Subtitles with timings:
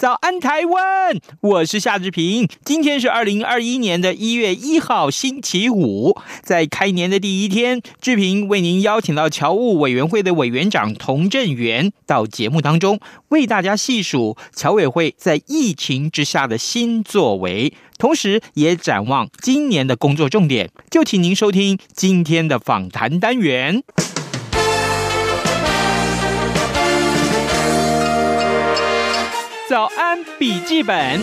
[0.00, 1.20] 早安，台湾！
[1.42, 2.48] 我是夏志平。
[2.64, 6.16] 今天是二零二一年的一月一号，星期五。
[6.40, 20.70] 在开年的第一天，志平为您邀请到侨务委员会的委员长童振源到节目当中，为大家细数侨委会在疫情之下的新作为，同时也展望今年的工作重点。
[20.90, 23.82] 就请您收听今天的访谈单元。
[29.70, 31.20] 早安，笔记本。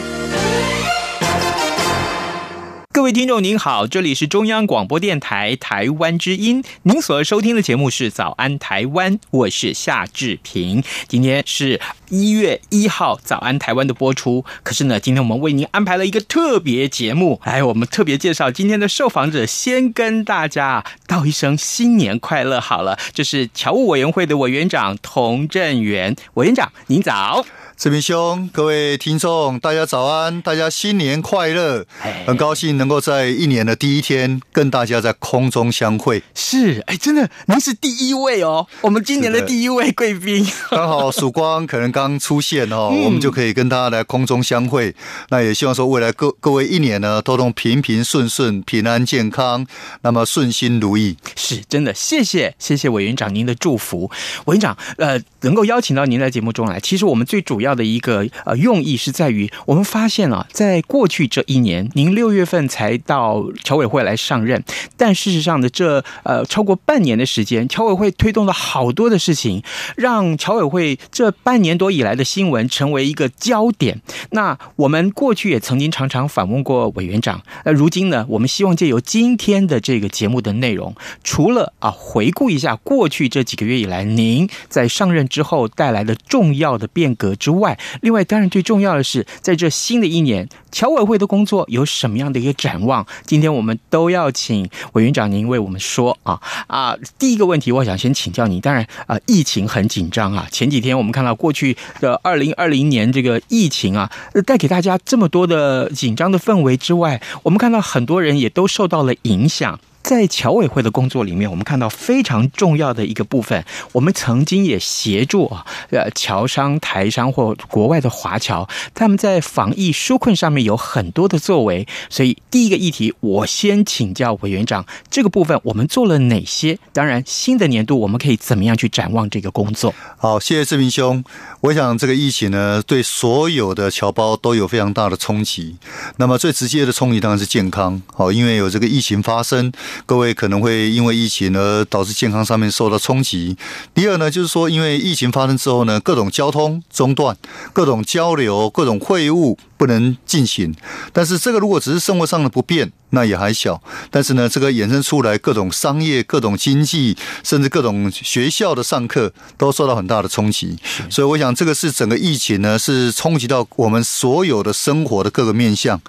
[2.94, 10.82] 各位听众您好，这里是中央广播电台台湾之音，您所收听的节目是《早安台湾》，我是夏志平。
[11.10, 14.46] 今天是一月一号，《早安台湾》的播出。
[14.64, 22.62] 可是呢，今天我们为您安排了一个特别节目，来，我们特别介绍今天的受访者，先跟大家道一声新年快乐。
[22.62, 27.46] 好了，这是侨务委员会的委员长童振源委员长，您早。
[27.78, 31.86] 志平兄，各位听众，大家早安，大家新年快乐！
[32.26, 36.24] 很高兴能够在一年的第一天跟大家在空中相会。
[36.34, 40.44] 是，哎，真的，您是第一位哦，我们今年的第一位贵宾。
[40.72, 44.96] 刚好曙光可能刚出现哦，嗯、我们就可以跟大家来空中相会。
[45.30, 49.64] 那也希望说未来各各位一年呢，都能平平顺顺、平安健康，
[50.02, 51.16] 那么顺心如意。
[51.36, 54.10] 是真的，谢谢谢谢委员长您的祝福。
[54.46, 57.67] 委员长，呃，能够邀请到您在节目中来，其实我们最主要。
[57.68, 64.64] 要的一个呃用意是在于，我们发现啊，在过去这一年，您六月份才到侨委会来上任，
[64.96, 69.62] 但事实上的这呃超过半年的时间，侨委会推动了好多的事情，
[69.98, 74.02] 让侨委会这半年多以来的新闻成为一个焦点。
[74.32, 87.57] 那我们过去也曾经常常访问过委员长，那如今呢，我们希望借由今天的这个节目的内容，除了啊回顾一下过去这几个月以来您在上任之后带来的重要的变革之外。
[87.60, 93.06] 外，另外当然最重要的是，在这新的一年，侨委会的工作有什么样的一个展望？
[93.26, 96.98] 今天我们都要请委员长您为我们说啊啊！
[97.18, 98.62] 第一个问题，我想先请教您。
[98.62, 100.48] 当然啊，疫情很紧张啊。
[100.52, 104.12] 前几天我们看到过去的二零二零年这个疫情啊，
[104.46, 109.80] 带给大家这么多的紧张的氛围之外，我们看到很多人也都受到了影响。
[110.08, 121.86] 在侨委会的工作里面，我们看到非常重要的一个部分，我们曾经也协助啊，呃，侨商、台商或国外的华侨，他们在防疫纾困上面有很多的作为。
[122.10, 126.80] 所以，第一个议题，我先请教委员长，这个部分我们做了哪些？
[126.94, 129.94] 当然，新的年度我们可以怎么样去展望这个工作？
[130.18, 131.22] 好，谢谢志明兄。
[131.60, 135.76] 我想这个疫情呢，对所有的侨胞都有非常大的冲击。
[136.16, 139.70] 那么最直接的冲击当然是健康，好，因为有这个疫情发生。
[140.06, 143.58] 各位可能会因为疫情而导致健康上面受到冲击。
[143.94, 147.36] 第二呢，就是说因为疫情发生之后呢，各种交通中断，
[147.74, 150.76] 各种交流、各种会晤不能进行。
[151.14, 153.82] 但是这个如果只是生活上的不便，那也还小。
[154.12, 160.78] 但是呢，这个衍生出来各种商业、各种经济，甚至各种学校的上课都受到很大的冲击。
[161.10, 166.02] 所以我想，这个是整个疫情呢，是冲击到我们所有的生活的各个面向。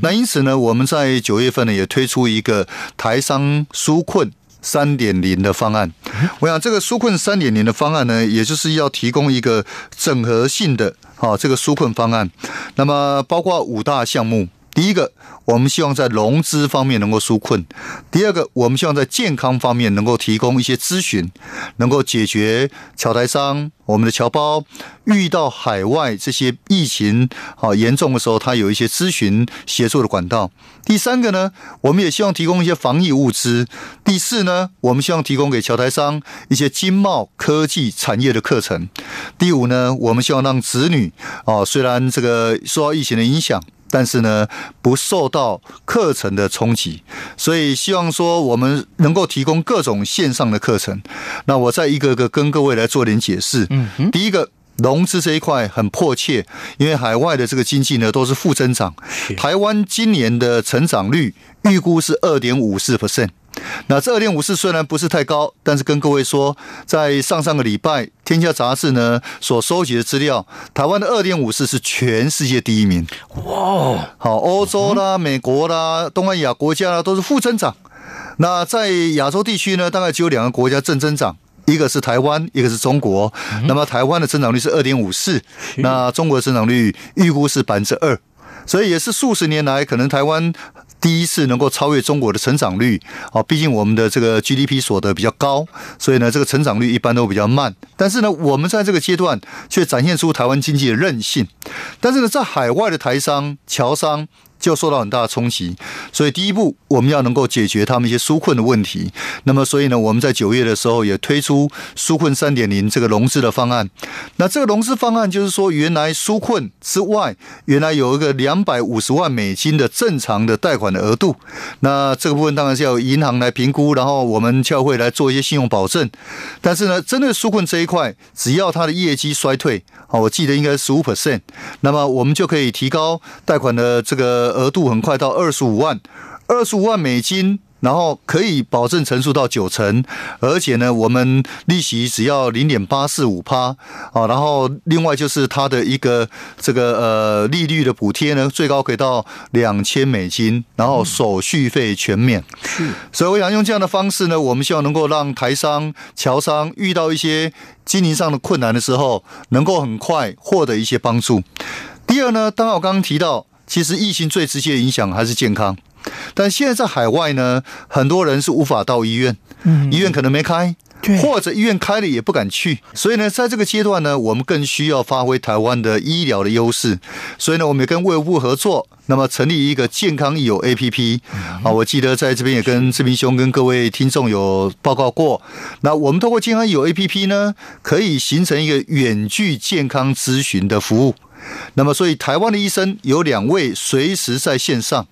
[0.00, 4.30] 那因此呢，我们在九月份呢，也推出一个台商纾困
[4.62, 5.92] 三点零的方案。
[6.38, 9.64] 我想，这个纾困三点零的方案呢，也就是要提供一个
[9.96, 12.30] 整合性的啊这个纾困方案。
[12.76, 14.48] 那么，包括五大项目。
[14.74, 15.12] 第一个，
[15.44, 17.62] 我们希望在融资方面能够纾困；
[18.10, 21.30] 第二个，我们希望在健康方面能够提供一些咨询，
[21.76, 24.64] 能够解决侨台商我们的侨胞
[25.04, 27.28] 遇到海外这些疫情
[27.60, 30.50] 啊严重的时候，他有一些咨询协助的管道。
[30.84, 33.68] 第三个呢，我们也希望提供一些防疫物资。
[34.02, 38.88] 第四呢，我们希望提供给侨台商一些经贸科技产业的课程。
[39.38, 41.12] 第五呢，我们希望让子女
[41.44, 43.62] 啊，虽然这个受到疫情的影响。
[43.94, 44.48] 但是呢，
[44.82, 47.04] 不受到课程的冲击，
[47.36, 51.00] 所以希望说我们能够提供各种线上的课程。
[51.44, 53.68] 那我再一个个跟各位来做点解释。
[53.70, 56.44] 嗯哼，第一个融资这一块很迫切，
[56.78, 58.96] 因为海外的这个经济呢都是负增长，
[59.36, 61.32] 台湾今年的成长率
[61.70, 63.28] 预估是二点五四 percent。
[63.86, 66.56] 那这二点五四虽然不是太高，但是跟各位说，
[66.86, 73.06] 在上上个礼拜《天下杂志》呢所收集的资料，台湾的二点五四是全世界第一名。
[73.44, 77.76] 哇，好，欧洲啦、美国啦、东南亚国家啦都是负增长。
[78.38, 81.36] 那在亚洲地区呢，大概只有两个国家正增长，
[81.66, 83.32] 一个是台湾，一个是中国。
[83.66, 85.42] 那么台湾的增长率是二点五四，
[85.76, 88.18] 那中国的增长率预估是百分之二，
[88.66, 90.52] 所以也是数十年来可能台湾。
[91.04, 92.98] 第一次能够超越中国的成长率
[93.30, 95.66] 啊，毕竟我们的这个 GDP 所得比较高，
[95.98, 97.74] 所以呢，这个成长率一般都比较慢。
[97.94, 101.46] 但是呢，我们在这个阶段却展现出台湾经济的韧性。
[102.00, 104.26] 但是呢，在海外的台商、侨商。
[104.64, 105.76] 就受到很大的冲击，
[106.10, 109.12] 所以第一步我们要能够解决他们一些纾困的问题。
[109.42, 113.90] 那么，所以呢，我们在九月的时候也推出纾困三点零这个融资的方案。
[114.36, 121.36] 那这个融资方案就是说，原来纾困之外，原来有一个两百五十万美金的正常的贷款的额度。
[121.80, 126.10] 那这个部分当然是要银行来评估，然后我们教会来做一些信用保证。
[126.62, 131.42] 但是呢，针对纾困这一块，只要它的业绩衰退，啊，我记得应该是十五 percent，
[131.80, 134.53] 那么我们就可以提高贷款的这个。
[134.54, 136.00] 额度很快到二十五万，
[136.46, 140.02] 二十五万美金，然后可以保证成数到九成，
[140.40, 143.76] 而且呢，我们利息只要零点八四五趴
[144.14, 152.42] 啊，然后另外就是它的一个这个呃利率的补贴呢，最高可以到两千美金，然后手续费全免。
[152.62, 157.52] 是，所以我想用这样的方式呢，我们希望能够让台商、侨商遇到一些
[157.84, 161.42] 经营上的困难的时候，能够很快获得一些帮助。
[162.06, 163.44] 第二呢，当然我刚刚提到。
[163.66, 165.76] 其实疫情最直接的影响还是健康，
[166.34, 169.36] 但现在在海外呢，很多人是无法到医院，
[169.90, 170.76] 医院可能没开，
[171.22, 176.98] 或者医院开了也不敢去，所以呢，在这个阶段呢，我们更需要发挥台湾的医疗的优势，
[177.38, 181.20] 所以呢，我们也跟卫福部合作，那么成立一个健康益友 APP
[181.62, 185.42] 啊，我记得在这边也跟志明兄跟各位听众有报告过，
[185.80, 191.14] 那我们通过健康益友 APP 呢，可以形成一个远距健康咨询的服务。
[191.74, 195.06] 那么，所以台湾的医生有两位随时在线上，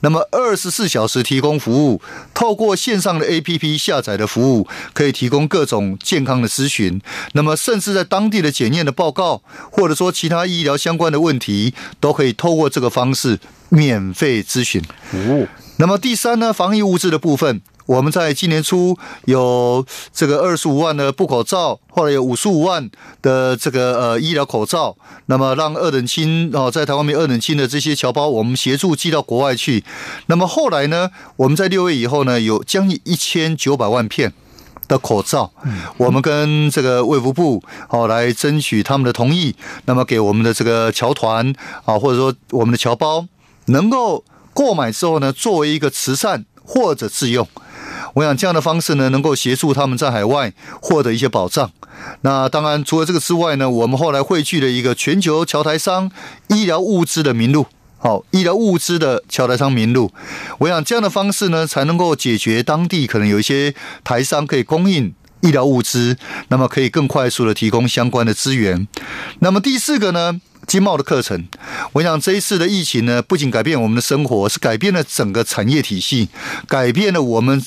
[0.00, 2.00] 那么二十四小时提供服务。
[2.32, 7.00] 透过线上的 APP 下载的服务，可以提供各种健康的咨询。
[7.32, 13.38] 那么，甚至在当地的检验的报告，或者说其他医疗相关的问题，都可以透过这个方式
[13.68, 14.82] 免费咨询。
[15.12, 15.46] 哦。
[15.78, 17.60] 那么第三呢，防疫物资的部分。
[17.86, 18.96] 我们在今年初
[19.26, 22.90] 有这个二十五万的布口罩，后来有五十五万
[23.20, 24.96] 的这个呃医疗口罩，
[25.26, 29.84] 那么让二等亲哦，在台湾没有二等亲的这些侨胞，我们协助寄到国外去。
[30.26, 34.32] 那么后来呢，我们在六月以后呢，有将近一千九百万片
[34.88, 35.52] 的口罩，
[35.98, 39.54] 我们跟这个卫福部好来争取他们的同意，
[39.84, 41.52] 那么给我们的这个侨团
[41.84, 43.26] 啊，或者说我们的侨胞
[43.66, 47.46] 能够购买之后呢，作为一个慈善或者自用。
[48.14, 51.70] 我想这样的方式呢，能够协助他们在海外获得一些保障。
[52.20, 56.10] 那当然，除了这个之外呢，我们后来汇聚了一个全球侨台商
[56.48, 57.66] 医疗物资的名录，
[57.98, 60.12] 好，医疗物资的侨台商名录。
[60.58, 66.16] 我想这样的方式呢，才能够解决当地可能有一些台商可以供应医疗物资，
[66.48, 68.86] 那么可以更快速的提供相关的资源。
[69.38, 71.46] 那么第四个呢，经贸的课程。
[71.92, 76.28] 我想这一次的疫情呢，不仅改变我们的生活，是改变了整个产业体系，
[76.68, 77.64] 改变了我们。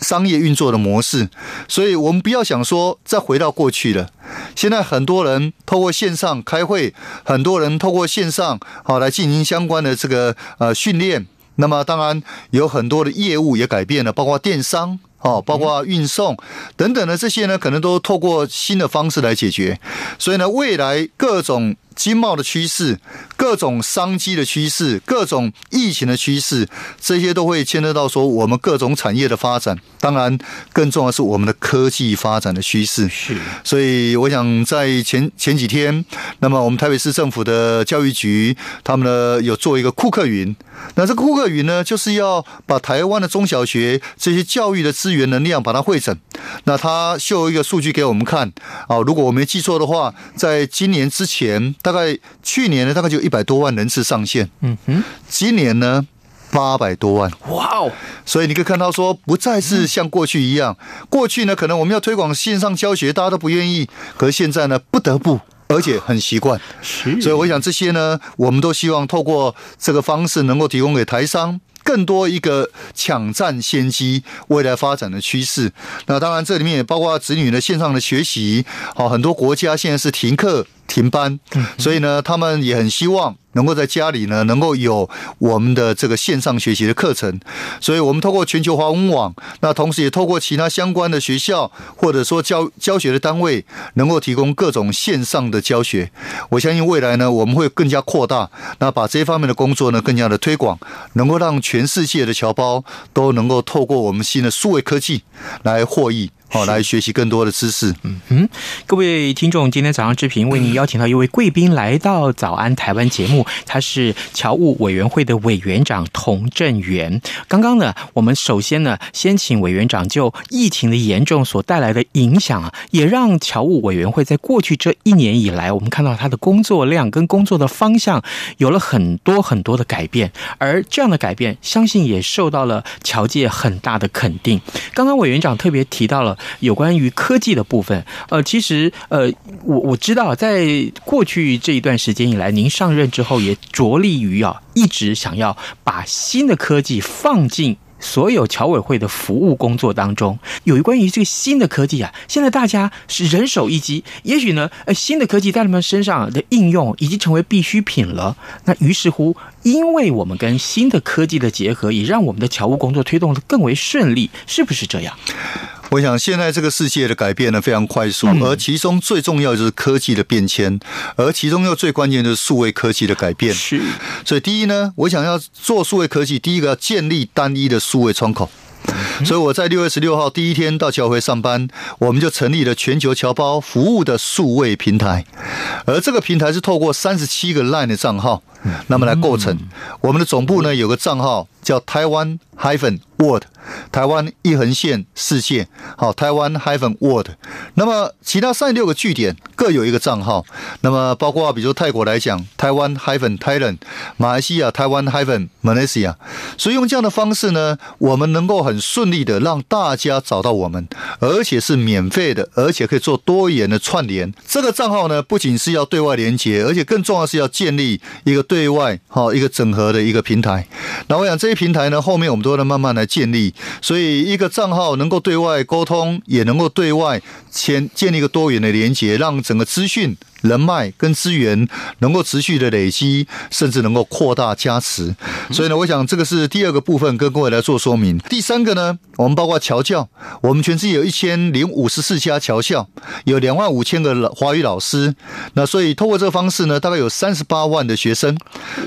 [0.00, 1.28] 商业运作的模式，
[1.66, 4.10] 所以我们不要想说再回到过去了。
[4.54, 11.26] 现在很多人透过线上开会，很多人透过线上好来进行相关的这个呃训练。
[11.56, 16.36] 那么当然有很多的业务也改变了，包括电商哦，包括运送
[16.76, 19.80] 等等的这些呢，可能都透过新的方式来解决。
[20.18, 21.76] 所以呢，未来各种。
[21.98, 23.00] 经贸的趋势，
[23.36, 26.68] 各种商机的趋势，各种疫情的趋势，
[27.00, 29.76] 这些都会牵扯到说我们各种产业的发展。
[29.98, 30.38] 当然，
[30.72, 33.08] 更重要的是我们的科技发展的趋势。
[33.08, 36.04] 是，所以我想在前前几天，
[36.38, 40.54] 那么我们台北市政府的教育局，他们呢有做一个库克云。
[40.94, 46.16] 那这个库克云呢，就是要把台湾的中小学这些教育的资源能量把它汇整。
[46.62, 48.52] 那他秀一个数据给我们看
[48.86, 51.74] 啊，如果我没记错的话，在今年之前。
[51.90, 54.50] 大概去年呢，大概就一百多万人次上线。
[54.60, 56.06] 嗯哼，今年呢，
[56.50, 57.32] 八百多万。
[57.48, 57.90] 哇哦！
[58.26, 60.76] 所以你可以看到说，不再是像过去一样。
[61.08, 63.88] 过去呢，可能我们要推广线上教学，大家都不愿意。
[64.18, 66.60] 可是现在呢，不得不，而且很习惯。
[67.22, 75.72] 所以我想这些呢，我们都希望透过这个方式，能够提供给台商更多一个抢占先机、未来发展的趋势。
[76.04, 78.66] 那当然，这里面也包括子女的线上的学习。
[78.94, 80.66] 好，很多国家现在是停课。
[80.88, 81.38] 停班，
[81.78, 83.36] 所以呢，他们也很希望。
[83.52, 87.40] 能够在家里呢，能够有我们的这个线上学习的课程，
[87.80, 93.64] 所以我们透过全球华文网，那同时也透过其他相关的学校或者说教教学的单位，
[93.94, 96.12] 能够提供各种线上的教学。
[96.50, 100.78] 我相信未来呢，我们会更加扩大，那把这方面的工作呢，更加的推广，
[101.14, 105.24] 能够让全世界的侨胞都能够透过我们新的数位科技
[105.64, 106.30] 来获益。
[106.50, 107.94] 好，来学习更多的知识。
[108.04, 108.48] 嗯哼，
[108.86, 117.20] 各位听众，今天早上志平为您邀请到一位贵宾来到《早安台湾》节目，他是侨务委员会的委员长童振源。
[117.48, 128.24] 刚刚呢，我们首先呢，先请委员长就疫情的严重所带来的影响啊，也让侨务委员会在过去这一年以来，我们看到他的工作量跟工作的方向
[128.56, 134.58] 有了很多很多的改变，而这样的改变，相信也受到了侨界很大的肯定。
[134.94, 136.37] 刚刚委员长特别提到了。
[136.60, 139.32] 有关于科技的部分，呃，其实，呃，
[139.64, 150.38] 我我知道，在过去这一段时间以来，您上任之后也着力于啊，一直想要把新的科技放进所有侨委会的服务工作当中。
[150.64, 158.36] 有关于这个新的科技啊，现在大家是人手一机，也许呢，呃，新的科技在他们身上的应用已经成为必需品了。
[158.66, 165.18] 那于是乎，因为我们跟新的科技的结合，也让我们的侨务工作推动得更为顺利，是不是这样？
[165.90, 170.78] 我想现在这个世界的改变呢，非常快速，而其中最重要就是科技的变迁，
[171.16, 173.54] 而其中又最关键就是数位科技的改变。
[173.54, 173.80] 是，
[174.24, 178.50] 所以第一呢，我想要做数位科技，第一个要建立单一的数位窗口。
[179.24, 181.68] 所以我在六月十六号第一天到侨会上班，
[181.98, 185.24] 我们就成立了全球侨胞服务的数位平台，
[185.84, 188.42] 而这个平台是透过三十七个 LINE 的账号，
[188.88, 189.58] 那么来构成。
[190.00, 193.42] 我们的总部呢，有个账号叫台湾 hyphen world。
[193.92, 197.26] 台湾一横线世界，好，台湾 hyphen world。
[197.74, 200.46] 那么其他三十六个据点各有一个账号。
[200.80, 203.76] 那么包括比如说泰国来讲，台湾 hyphen Thailand，
[204.16, 206.14] 马来西亚台湾 hyphen Malaysia。
[206.56, 210.88] 所以用这样的方式呢，我们能够很顺利的让大家找到我们，
[211.20, 214.32] 而且是免费的，而且可以做多元的串联。
[214.46, 220.66] 这个账号呢，不仅是要对外连接，而且更重要是要建立一个对外好一个整合的一个平台。
[221.06, 223.54] 那我想这些平台呢，后面我们都能慢慢来建立。
[223.80, 230.16] 所以，一个账号能够对外沟通，也能够对外签建立一个多元的连接，让整个资讯。
[230.42, 231.68] 人脉跟资源
[231.98, 235.14] 能够持续的累积，甚至能够扩大加持。
[235.50, 238.18] 所以呢，我想这个是第二个部分，跟各位来做说明。
[238.18, 240.08] 第三个呢，我们包括侨教，
[240.42, 242.88] 我们全市有一千零五十四家侨校，
[243.24, 245.14] 有两万五千个华语老师。
[245.54, 248.36] 那所以透过这个方式呢，大概有三十八万的学生。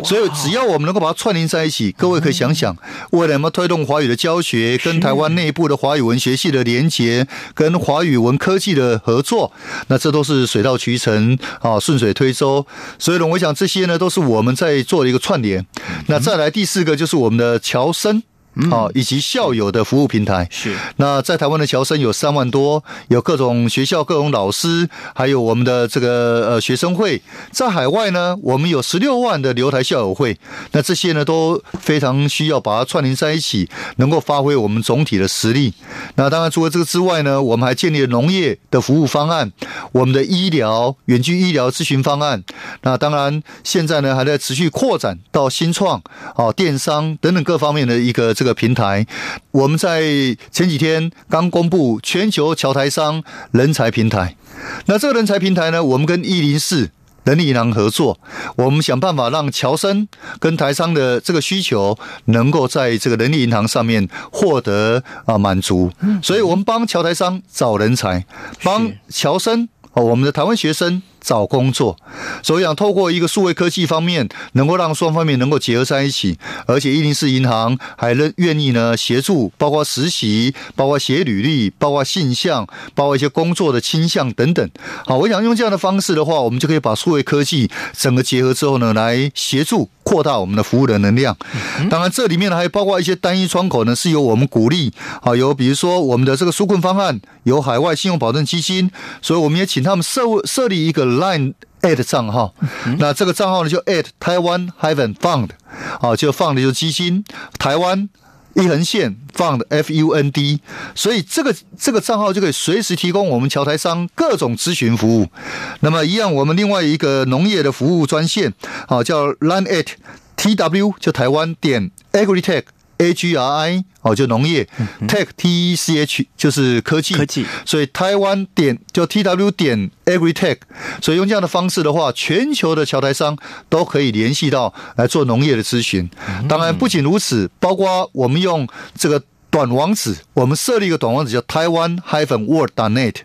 [0.03, 2.75] 所以只要我们能够把它串联在一起，各位可以想想，
[3.11, 9.51] 为了我们推动华语的教学，跟台湾内部的华语文学系的连结，跟华语文科技的合作，
[9.87, 11.37] 那这都是水到渠成。
[11.61, 12.65] 啊，顺水推舟，
[12.99, 15.65] 所以呢，我想这些呢都是我们在做的一个串联。
[16.07, 18.23] 那再来第四个就是我们的侨生。
[18.69, 20.75] 啊，以及校友的服务平台是。
[20.97, 27.21] 那在台湾的侨生有三万多，有各种学校、各种老师，还有我们的这个呃学生会。
[27.51, 30.37] 在海外呢，我们有十六万的留台校友会。
[30.73, 35.73] 那这些呢都非常需要把它串联在一起，能够发挥我们总体的实力。
[36.15, 39.49] 那当然除了这个之外呢，我们还建立了农业的服务方案，
[39.93, 42.43] 我们的医疗远距医疗咨询方案。
[42.81, 46.03] 那当然现在呢还在持续扩展到新创、
[46.35, 48.35] 哦电商等等各方面的一个。
[48.41, 49.05] 这个平台，
[49.51, 50.01] 我们在
[50.51, 54.35] 前几天刚公布全球侨台商人才平台。
[54.87, 56.89] 那这个人才平台呢，我们跟一零四
[57.23, 58.19] 人力银行合作，
[58.55, 60.07] 我们想办法让侨生
[60.39, 61.95] 跟台商的这个需求
[62.25, 65.91] 能够在这个人力银行上面获得啊满足。
[66.23, 68.25] 所以我们帮侨台商找人才，
[68.63, 71.03] 帮侨生哦，我们的台湾学生。
[71.21, 71.95] 找工作，
[72.41, 84.67] 所以想透过一个数位科技方面，能够让双方面能够结合在一起，而且一零四银行还愿愿意呢协助，包括实习，包括写履历，包括信箱，包括一些工作的倾向等等。
[85.05, 91.37] 好，我想用这样的方式的话，我们就可以把数位科技整个结合之后呢，来协助扩大我们的服务的能量。
[91.91, 98.89] 当然，这里面呢还包括一些单一窗口呢，是由我们鼓励，啊，有比如说我们的这个纾困方案，有海外信用保证基金，
[99.21, 101.10] 所以我们也请他们设设立一个。
[101.11, 102.53] Line at 账号，
[102.99, 105.49] 那这个账号呢就 at 台湾 Heaven fund，
[105.99, 107.23] 啊，就 fund 就是基金，
[107.57, 108.09] 台湾
[108.53, 110.59] 一横线 fund f u n d，
[110.93, 115.27] 所以这个这个账号就可以随时提供我们桥台商各种咨询服务。
[115.79, 118.53] 那么一样，我们另外一个农业的服务专线，
[118.87, 119.87] 啊，叫 line at
[120.35, 122.63] t w 就台湾点 agritech。
[123.01, 127.45] A G R I 哦，就农业、嗯、，Tech T E C H 就是科技，科技。
[127.65, 130.57] 所以台湾点就 T W 点 AgriTech，
[131.01, 133.35] 所以用这样的方式的话，全球的桥台商
[133.69, 136.09] 都可以联系到来做农业的咨询。
[136.47, 139.21] 当然，不仅如此，包括我们用这个。
[139.51, 143.15] 短网址，我们设立一个短网址叫台湾 -world.net，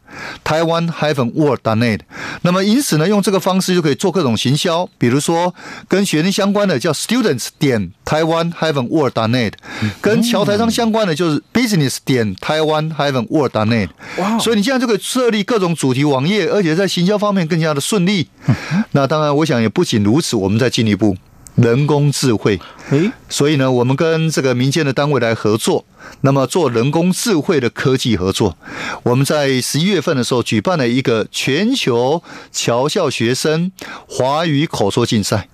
[0.43, 2.01] 台湾 -hyphen-world.net。
[2.43, 5.55] 那么因此呢，用这个方式就可以做各种行销，比如说
[5.87, 9.53] 跟学生相关的叫 students 点台湾 -world.net，
[10.01, 13.91] 跟桥台商相关的就是 business 点台湾 -world.net。
[14.19, 14.37] 哇！
[14.41, 18.29] 所以你现在就可以设立各种主题网页，而且在行销方面更加的顺利。
[18.91, 21.17] 那当然，我想也不仅如此，我们再进一步。
[21.55, 25.87] 人工智慧，诶，所以呢，我们跟这个民间的单位来合作，
[26.23, 28.57] 那么做人工智慧的科技合作。
[29.03, 32.23] 我们在十一月份的时候举办了一个全球
[32.53, 33.71] 侨校学生
[34.09, 35.49] 华语口说竞赛。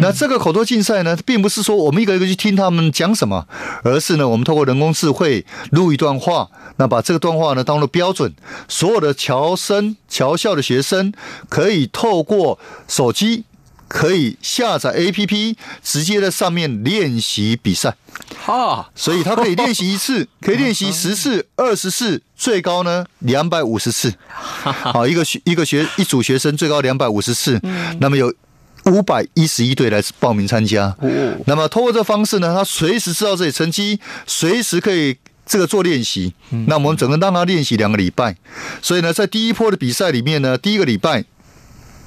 [0.00, 3.46] 那这个口说竞赛呢，并不是说我们一个一个去听他们讲什么，
[3.82, 8.34] 而是呢，我们透过人工智慧录一段话，那把这个段话呢当做标准，
[8.68, 11.12] 所有的侨生侨校的学生
[11.48, 13.44] 可以透过手机。
[13.88, 17.94] 可以下载 APP，直接在上面练习比赛。
[18.44, 24.12] 哈，所以他可以练习一次， 可以练习十次、二十次，最高呢两百五十次。
[24.26, 27.60] 好，一个学一个学一组学生最高两百五十次。
[28.00, 28.32] 那么有
[28.86, 30.96] 五百一十一队来报名参加。
[31.46, 36.32] 那么通过这方式呢，他随时知道自己成绩，随时可以这个做练习。
[36.66, 38.36] 那我们整个让他练习两个礼拜。
[38.80, 41.24] 所以呢，在第一波的比赛里面呢，第一个礼拜。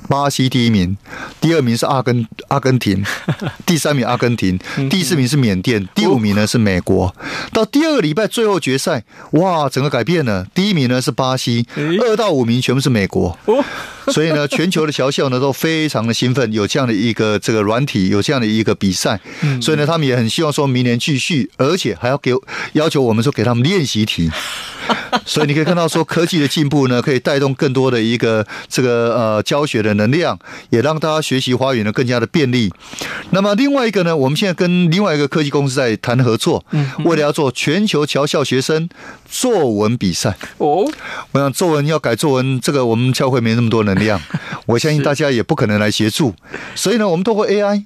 [0.07, 0.97] 巴西第一名，
[1.39, 3.03] 第二名是阿根阿根廷，
[3.65, 7.13] 第三名阿根廷，第四名是缅甸，第五名呢是美国。
[7.53, 10.45] 到第二个礼拜最后决赛，哇，整个改变了。
[10.53, 11.67] 第一名呢是巴西，
[12.01, 13.37] 二到五名全部是美国。
[14.11, 19.19] 所以呢，全球的侨校呢都非常的兴奋，有这样的一个这个软体，有这样的一个比赛。
[19.61, 22.33] 所以呢，他们也很希望说明年继续，而且还要给
[22.73, 24.31] 要求我们说给他们练习题。
[25.25, 30.37] 所以你可以看到说科技的进步呢，可以带动更多的一个这个呃教学的能量，
[30.69, 32.71] 也让大家学习华语呢更加的便利。
[33.31, 36.65] 那么另外一个呢，我们现在跟另外一个科技公司在谈合作，
[37.05, 38.89] 为了要做全球侨校学生
[39.29, 40.35] 作文比赛。
[40.57, 40.89] 哦，
[41.31, 44.19] 我想作文要改作文，这个我们教会没那么多能量，
[44.65, 46.33] 我相信大家也不可能来协助。
[46.75, 47.83] 所以呢，我们透过 AI，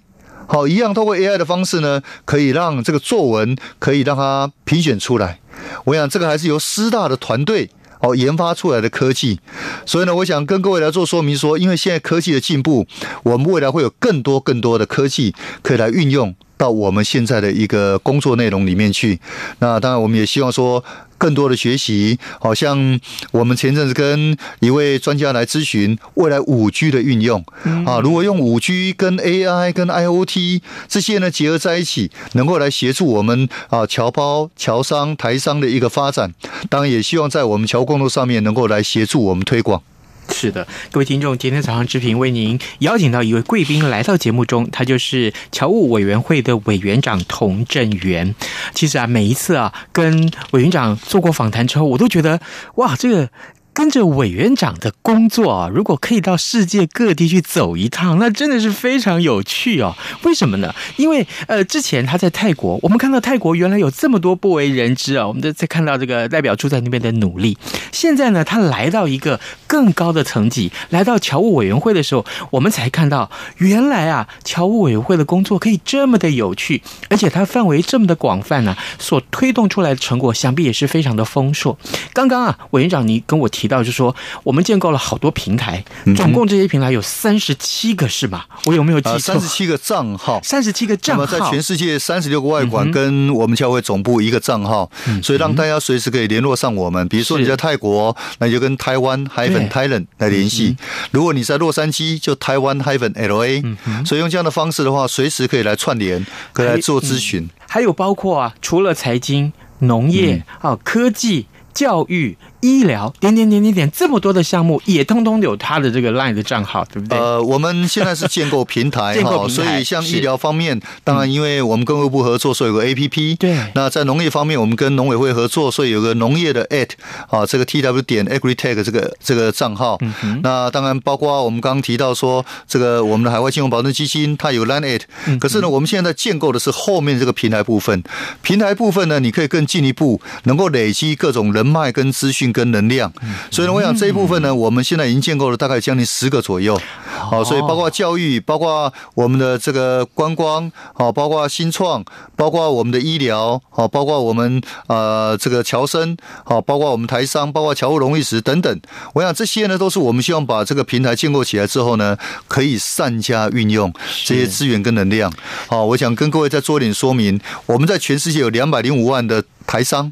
[0.47, 5.39] 好，一样透过 AI 的方式呢，可以让这个作文可以让它评选出来。
[5.85, 9.39] 我想这个还是由师大的团队哦研发出来的科技，
[9.85, 12.85] 所以呢，我想跟各位来做说明说，因为现在科技的进步，
[13.23, 19.19] 我们未来会有更多更多的科技可以来运用到我们现在的一个工作内容里面去。
[19.59, 20.81] 那当然，我们也希望说。
[21.15, 22.99] 更多的学习，好像
[23.31, 27.41] 我们前阵子跟一位专家来咨询未来五 G 的运用
[27.85, 36.33] 啊，如果用五 G 跟 AI 跟 IoT 这些呢结合在一起，能够来协助我们啊侨胞、侨商、台商的一个发展，
[36.69, 39.81] 当然也希望在我们侨务工作上面能够来协助我们推广。
[40.29, 48.33] 是的，各位听众，今天早上之平为您邀请到一位贵宾来到节目中，他就是侨务委员会的委员长童振源。
[48.73, 52.39] 其实啊，每一次啊跟委员长做过访谈之后，我都觉得
[52.75, 53.29] 哇，这个。
[53.73, 59.95] 跟着委员长的工作啊，如果可以到世界各地去走一趟，那真的是非常有趣哦。
[60.21, 60.73] 为什么呢？
[60.95, 67.57] 因为呃，之前他在泰国，我们看到泰国原来有这么多不为人知啊，我们都在看到这个代表处在那边的努力。
[67.91, 81.75] 现在呢，他来到一个更高的层级，来到侨务委员会的时候，我们才看到原来啊，侨务委员会的工作可以这么的有趣，而且它范围这么的广泛呢、所推动出来的成果想必也是非常的丰硕。
[82.13, 83.62] 刚刚啊，委员长你跟我提。
[83.63, 85.81] 提到就是说，我们建构了好多平台，
[86.17, 88.45] 总共这些平台有三十七个，是吧？
[88.65, 89.19] 我有没有记错？
[89.19, 91.25] 三十七个账号，三十七个账号。
[91.25, 94.91] 那么在全世界三十六个外馆跟我们教会总部一个账号，
[95.23, 97.07] 所以让大家随时可以联络上我们。
[97.07, 100.75] 比如说你在泰国，那就跟台湾 hyphen Thailand 来联系；
[101.11, 103.63] 如果你在洛杉矶，就台湾 hyphen LA。
[104.05, 107.47] 所以用这样的方式的话，随时可以来串联，可以来做咨询。
[107.69, 112.37] 还有包括啊，除了财经、农业啊、科技、教育。
[112.63, 117.19] 医疗点点点点点这么多的项目也通通有他的这个 LINE 的账号，对不对？
[117.19, 123.35] 呃，我们现在是建构平台哈， 所以像医疗方面，当然因为我们跟卫部合作，所以有个 APP。
[123.37, 123.57] 对。
[123.75, 126.89] 那在农业方面，我们跟农委会合作，所以有个农业的 at
[127.29, 129.97] 啊，这个 TW 点 AgriTech 这个这个账号。
[130.21, 130.39] 嗯。
[130.43, 135.39] 那当然包括我们刚刚提到说，这个我们的海外金融保证基金它有 LINE at。
[135.39, 138.03] 可是呢，我们现在在建构的是后面这个平台部分。
[138.43, 143.11] 平台部分呢，你可以更进一步能够累积各种人人脉、跟资讯、跟能量。
[143.51, 146.79] 所以呢，我想这一部分呢，我们现在已经建构了大概将近十个左右。
[147.05, 152.03] 好，所以包括教育，包括我们的这个观光，好，包括新创，
[152.35, 158.81] 包括我们的医疗，好，包括我们呃这个侨生，好，包括我们台商，包括侨务荣誉石等等。
[159.13, 163.91] 我想这些呢，都是我们希望把这个平台建构起来之后呢，可以善加运用
[164.25, 165.31] 这些资源跟能量。
[165.67, 170.11] 好，我想跟各位再做一点说明，我们在全世界有两百零五万的台商，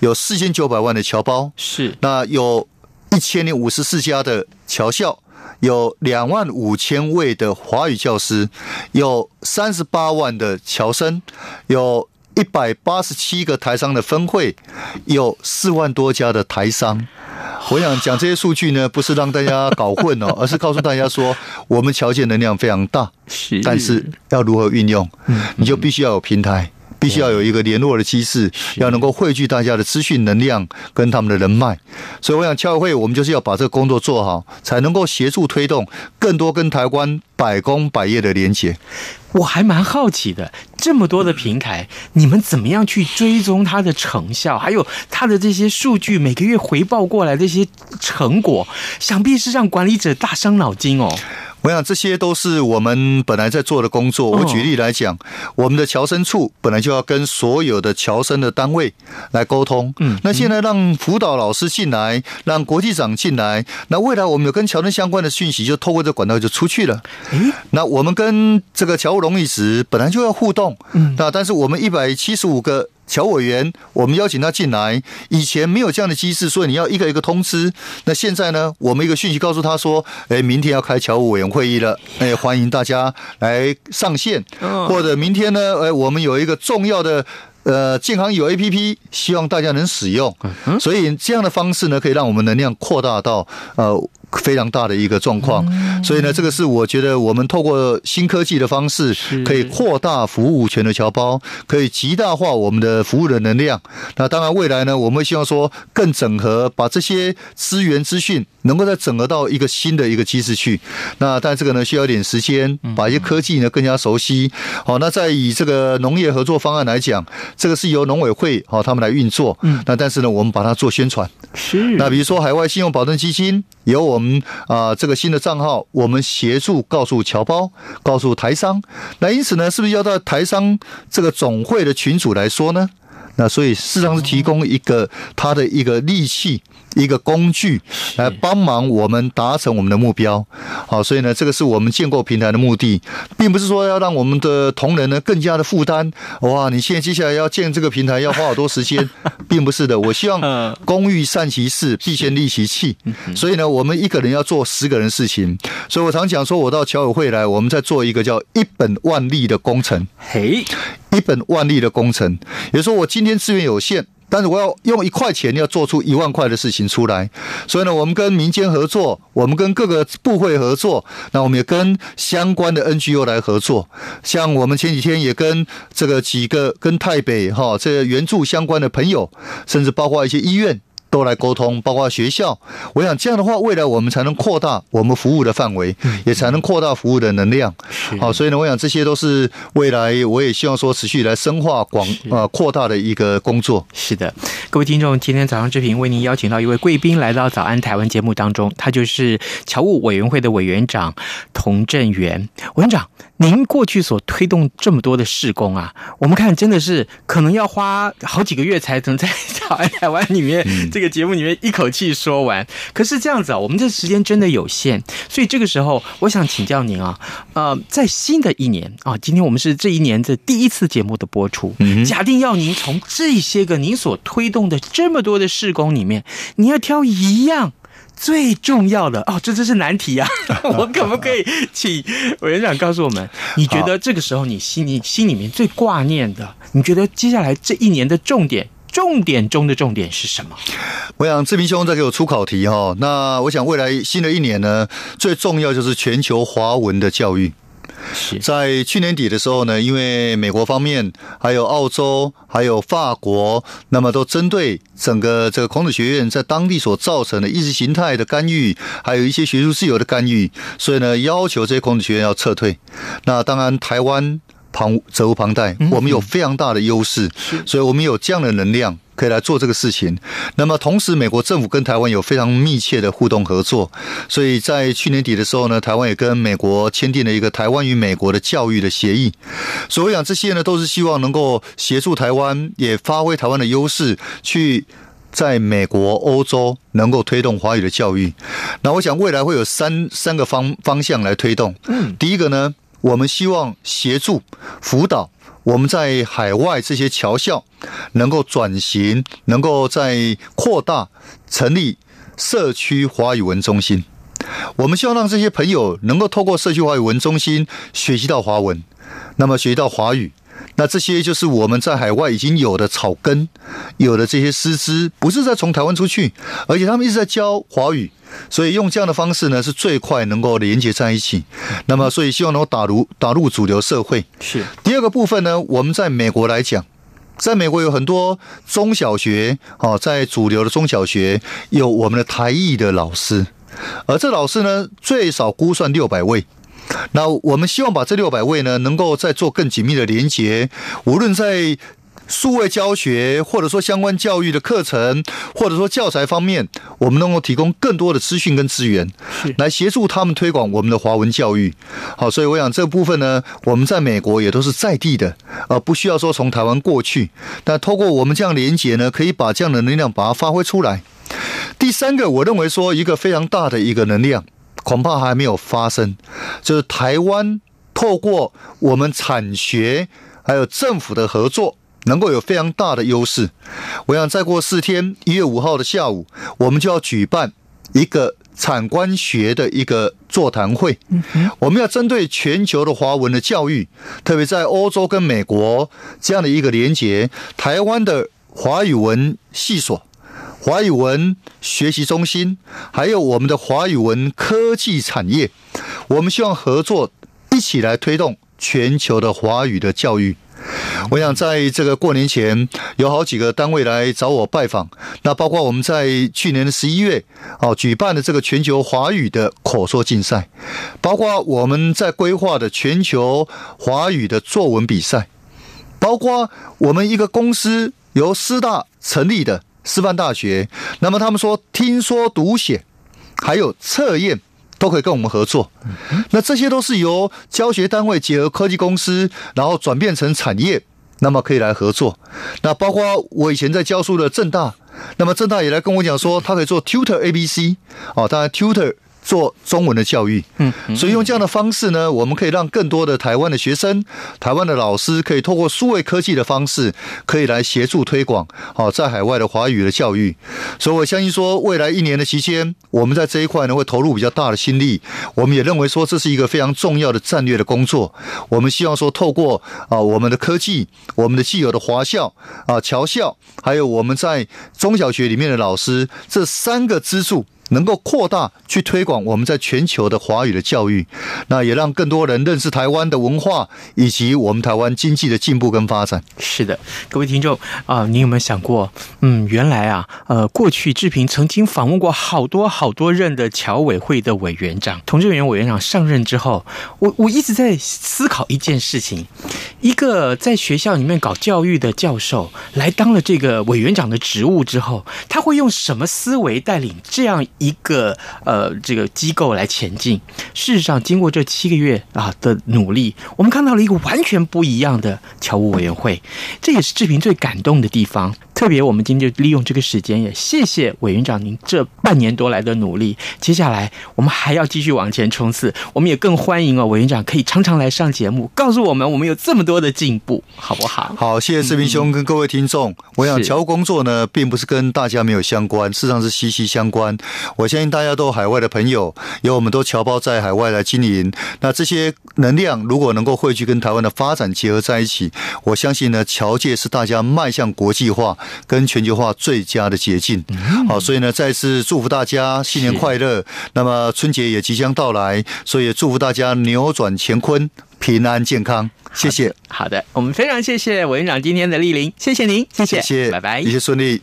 [0.00, 2.68] 有四千九百万的侨胞，是那有
[3.10, 5.18] 一千零五十四家的侨校。
[5.60, 8.50] 有两万五千位的华语教师，
[8.92, 11.22] 有三十八万的侨生，
[11.68, 14.54] 有一百八十七个台商的分会，
[15.06, 17.06] 有四万多家的台商。
[17.70, 21.34] 我想讲这些数据呢，不是让大家搞混哦， 而是告诉大家说，
[21.68, 25.08] 我们侨界能量非常大，是，但是要如何运用，
[25.56, 26.70] 你就必须要有平台。
[27.04, 31.78] 必须要有一个联络的机制，要能够汇聚大家的资讯能量跟他们的人脉，
[32.22, 35.86] 所以我想侨委会我们就是要把这个工作做好，才能够协助推动
[36.18, 38.78] 更多跟台湾百工百业的连接。
[39.32, 47.66] 我还蛮好奇的，这么多的平台，你们怎么样去追踪它的成效，还有它的这些数据每个月回报过来的一些
[48.00, 48.66] 成果，
[48.98, 51.14] 想必是让管理者大伤脑筋哦。
[51.64, 54.30] 我想这些都是我们本来在做的工作。
[54.30, 55.18] 我举例来讲，
[55.54, 58.92] 我们的侨生处本来就要跟所有的侨生的单位
[59.30, 59.94] 来沟通。
[59.98, 67.02] 嗯，那现在让辅导老师进来，让国际长进来，那未来我们有跟侨生相关的讯息，就透过这管道就出去了。
[67.32, 70.76] 嗯，那我们跟这个侨务荣誉职本来就要互动。
[70.92, 72.90] 嗯，那但是我们一百七十五个。
[73.06, 77.72] 侨委员，我们邀请他进来，以前没有这样的机制，所以你要一个一个通知。
[78.04, 84.44] 那现在呢，我们一个讯息告诉他说，哎，明天要开侨务委员会议了，哎，欢迎大家来上线。
[84.88, 87.24] 或者明天呢，哎，我们有一个重要的
[87.64, 90.34] 呃健康有 APP，希望大家能使用。
[90.80, 94.08] 所以这样的方式呢，可以让我们能量扩大到呃。
[94.40, 95.64] 非常大的一个状况，
[96.02, 103.80] 所以呢，这个是我觉得我们透过新科技的方式，可以扩大服务权的侨胞，可以极大化我们的服务的能量。
[104.16, 110.80] 那当然，未来呢，我们会希望说更整合，把这些资源资讯能够再整合到一个新的一个机制去。
[111.18, 114.50] 那但这个呢，需要一点时间，把一些科技呢更加熟悉。
[114.84, 117.24] 好，那再以这个农业合作方案来讲，
[117.56, 119.56] 这个是由农委会好他们来运作。
[119.62, 121.28] 嗯，那但是呢，我们把它做宣传。
[121.54, 121.96] 是。
[121.96, 123.64] 那比如说海外信用保证基金。
[123.84, 127.70] 由我们啊，这个新的账号，我们协助告诉侨胞，
[128.02, 128.82] 告诉台商。
[129.20, 130.78] 那因此呢，是不是要到台商
[131.10, 132.90] 这个总会的群组来说呢？
[133.36, 136.62] 那所以事实上是提供一个他的一个利器。
[136.94, 137.80] 一个工具
[138.16, 140.44] 来帮忙我们达成我们的目标，
[140.86, 143.00] 好，所以呢，这个是我们建构平台的目的，
[143.36, 146.10] 并不是说要让我们的同仁呢更加的负担。
[146.40, 149.08] 哇，你现在接下来要建这个平台要花好多时间，
[149.48, 149.98] 并不是的。
[149.98, 152.96] 我希望工欲善其事，必先利其器。
[153.34, 155.58] 所以呢，我们一个人要做十个人事情。
[155.88, 160.06] 所以我常讲说，我到侨委会来，我们在做一个叫一本万利的工程。
[160.16, 160.64] 嘿，
[161.12, 162.38] 一本万利的工程，
[162.72, 164.06] 也就是说，我今天资源有限。
[164.28, 167.30] 但是我要用一块钱要做出一万块的事情出来，
[167.66, 173.88] 所以呢，我们跟民间合作，我们跟各个部会合作，那我们也跟相关的 NGO 来合作。
[174.22, 179.30] 像我们前几天也跟这个几个跟台北哈这援助相关的朋友，
[179.66, 180.80] 甚至包括一些医院。
[181.14, 182.58] 都来沟通，包括学校。
[182.92, 187.72] 我想这样的话，未来我们才能扩大我们服务的范围，也才能扩大服务的能量。
[188.18, 193.86] 好，所以呢，我想这些都是未来我也希望说持续来深化广呃扩大的一个工作。
[193.92, 194.34] 是的，
[194.70, 201.14] 各位听众，今天早上之平为您邀请到一位贵宾来到早安台湾节目当中，他就是侨务委员会的委员长
[201.52, 203.08] 童振源委员长。
[203.36, 209.28] 您过去所推动这么多的事工啊，我们看真的是可能要花好几个月才能在
[209.68, 212.66] 早安台湾里面 这个节目里面一口气说完。
[212.92, 217.18] 可是这样子啊，我们这时间真的有限，所以这个时候我想请教您啊，
[217.54, 221.74] 呃，在新的一年啊，今天我们是这一年的第一次节目的播出，
[222.06, 226.24] 假定要您从这些个您所推动的这么多的事工里面，
[226.56, 227.72] 你要挑一样。
[228.16, 230.28] 最重要的哦，这真是难题啊！
[230.78, 232.02] 我可不可以请
[232.42, 240.56] 委员长告诉我们，你觉得这个时候你心里心里面最挂念的，你觉得接下来这一年的重点，重点中的重点是什么？
[241.16, 242.94] 我想志平兄再给我出考题哈。
[243.00, 244.86] 那我想未来新的一年呢，
[245.18, 247.52] 最重要就是全球华文的教育。
[248.40, 262.78] 在去年底的时候呢，因为美国方面、还有澳洲、还有法国，那么都针对整个这个孔子学院在当地所造成的意识形态的干预，还有一些学术自由的干预，所以呢，要求这些孔子学院要撤退。
[263.24, 264.40] 那当然，台湾
[264.74, 267.30] 旁责无旁贷，我们有非常大的优势，
[267.64, 268.98] 所以我们有这样的能量。
[269.16, 270.18] 可以来做这个事情。
[270.56, 273.88] 那么同时，美国政府跟台湾有非常密切的互动合作，
[274.28, 279.32] 所以在去年底的时候呢，台湾也跟美国签订了一个台湾与美国的教育的协议。
[279.88, 284.84] 所以我想这些呢，都是希望能够协助台湾，也发挥台湾的优势，去
[285.30, 288.32] 在美国、欧洲能够推动华语的教育。
[288.82, 291.72] 那我想未来会有三三个方方向来推动。
[291.86, 294.42] 嗯，第一个呢，我们希望协助
[294.80, 295.30] 辅导。
[295.64, 297.64] 我们在海外这些侨校
[298.12, 301.08] 能够转型，能够在扩大
[301.48, 301.98] 成立
[302.36, 304.04] 社区华语文中心。
[304.76, 308.82] 我们希望让这些朋友能够透过社区华语文中心学习到华文，
[309.36, 310.32] 那么学习到华语。
[310.76, 313.48] 那这些就是我们在海外已经有的草根，
[313.98, 316.32] 有的这些师资，不是在从台湾出去，
[316.66, 318.10] 而且他们一直在教华语，
[318.50, 321.44] 所以用这样的方式呢，是最快能够连接在一起。
[321.86, 324.24] 那么，所以希望能够打入打入主流社会。
[324.40, 326.84] 是第二个部分呢，我们在美国来讲，
[327.36, 331.40] 在美国有很多中小学，哦，在主流的中小学
[331.70, 333.46] 有我们的台裔的老师，
[334.06, 336.44] 而这老师呢，最少估算六百位。
[337.12, 340.68] 那我们希望把这六百位呢，能够再做更紧密的连接，
[341.04, 341.76] 无论在
[342.26, 345.22] 数位教学，或者说相关教育的课程，
[345.54, 346.66] 或者说教材方面，
[346.98, 349.06] 我们能够提供更多的资讯跟资源，
[349.58, 351.74] 来协助他们推广我们的华文教育。
[352.16, 355.36] 好，所以我想这个部分呢，我们在美国也都是在地的，
[355.68, 357.28] 而不需要说从台湾过去。
[357.66, 361.02] 那透过我们这样连接呢，可以把这样的能量把它发挥出来。
[361.78, 364.44] 第三个，我认为说一个非常大的一个能量。
[364.84, 366.16] 恐怕还没有发生，
[366.62, 367.60] 就是台湾
[367.92, 370.06] 透过我们产学
[370.44, 373.50] 还有政府的合作，能够有非常大的优势。
[374.06, 376.26] 我想再过四天，一月五号的下午，
[376.58, 377.52] 我们就要举办
[377.92, 380.98] 一个产官学的一个座谈会。
[381.60, 383.88] 我们要针对全球的华文的教育，
[384.22, 390.06] 特别在欧洲跟美国这样的一个连结，台湾的华语文系所。
[390.64, 392.56] 华语文学习中心，
[392.90, 395.50] 还有我们的华语文科技产业，
[396.08, 397.12] 我们希望合作
[397.50, 400.38] 一起来推动全球的华语的教育。
[401.10, 404.88] 我想在这个过年前，有好几个单位来找我拜访，
[405.24, 407.22] 那包括我们在去年的十一月
[407.60, 410.48] 哦举办的这个全球华语的口说竞赛，
[411.02, 413.46] 包括我们在规划的全球
[413.78, 415.28] 华语的作文比赛，
[415.98, 419.62] 包括我们一个公司由师大成立的。
[419.84, 420.68] 师范大学，
[421.00, 422.84] 那么他们说听说读写
[423.42, 424.40] 还有测验
[424.78, 425.70] 都可以跟我们合作，
[426.30, 430.82] 那这些都是由教学单位结合科技公司，然后转变成产业，
[431.20, 432.18] 那么可以来合作。
[432.62, 434.74] 那包括我以前在教书的正大，
[435.18, 437.76] 那么正大也来跟我讲说，他可以做 Tutor ABC，
[438.14, 438.94] 哦，当然 Tutor。
[439.24, 444.04] 做中文的教育，嗯，所以用这样的方式呢，我们可以让更多的台湾的学生、
[444.38, 446.92] 台湾的老师，可以透过数位科技的方式，
[447.24, 450.36] 可以来协助推广，好，在海外的华语的教育。
[450.78, 455.00] 所以我相信说，未来一年的期间，我们在这一块呢，会投入比较大的心力。
[455.34, 458.14] 我们也认为说，这是一个非常重要的战略的工作。
[458.50, 462.34] 我们希望说，透过啊，我们的科技、我们的既有的华校
[462.66, 467.46] 啊、侨校，还有我们在中小学里面的老师，这三个支柱。
[467.70, 471.06] 能够扩大去推广我们在全球的华语的教育，
[471.48, 476.22] 那也让更多人认识台湾的文化以及我们台湾经济的进步跟发展。
[476.38, 486.64] 是的，各位听众啊、你有没有想过，嗯，原来啊，呃，过去志平曾经访问过好多好多任的侨委会的委员长、同志委员委员长上任之后，
[486.98, 489.26] 我我一直在思考一件事情：
[489.80, 500.20] 一个在学校里面搞教育的教授来当了这个委员长的职务之后，他会用什么思维带领这样一个呃，这个机构来前进。
[500.52, 506.20] 事实上，经过这七个月啊的努力，我们看到了一个完全不一样的侨务委员会，
[506.60, 508.34] 这也是志平最感动的地方。
[508.54, 513.16] 特别，我们今天就利用这个时间，也谢谢委员长您这半年多来的努力。
[513.40, 515.74] 接下来，我们还要继续往前冲刺。
[515.92, 521.12] 我们也更欢迎哦，委员长可以常常来上节目，告诉我们我们有这么多的进步，好不好？
[521.18, 522.92] 好，谢谢志平兄跟各位听众。
[522.92, 527.16] 嗯、我想，侨务工作呢，并不是跟大家没有相关，事实上是息息相关。
[527.56, 531.32] 我相信大家都有海外的朋友，有我们都侨胞在海外来经营。
[531.60, 535.30] 那这些能量如果能够汇聚跟台湾的发展结合在一起，
[535.64, 538.36] 我相信呢，侨界是大家迈向国际化。
[538.66, 540.44] 跟全球化最佳的捷径，
[540.88, 543.44] 好，所以呢，再次祝福大家新年快乐。
[543.74, 548.90] 那么春节也即将到来，所以也祝福大家扭转乾坤，平安健康。
[549.12, 549.54] 谢谢。
[549.68, 554.20] 好的，我们非常谢谢委员长今天的莅临，谢谢您，谢谢，谢谢，拜拜，一切顺利。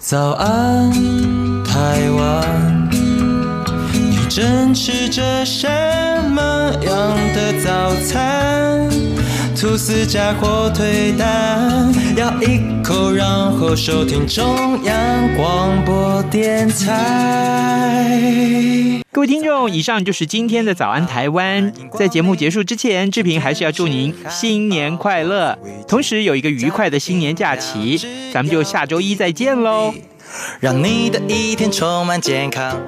[0.00, 1.49] 早安，
[1.80, 2.90] 台湾，
[3.90, 5.66] 你正吃着什
[6.28, 8.86] 么样的早餐？
[9.58, 18.20] 吐司加火腿蛋，咬一口，然后收听中央广播电台。
[19.10, 21.72] 各位听众，以上就是今天的早安台湾。
[21.94, 27.98] 在节目结束之前，志平还是要祝您新年快乐，同时有一个愉快的新年假期。
[28.34, 29.94] 咱们就下周一再见喽，
[30.60, 32.80] 让你的一天充满健康。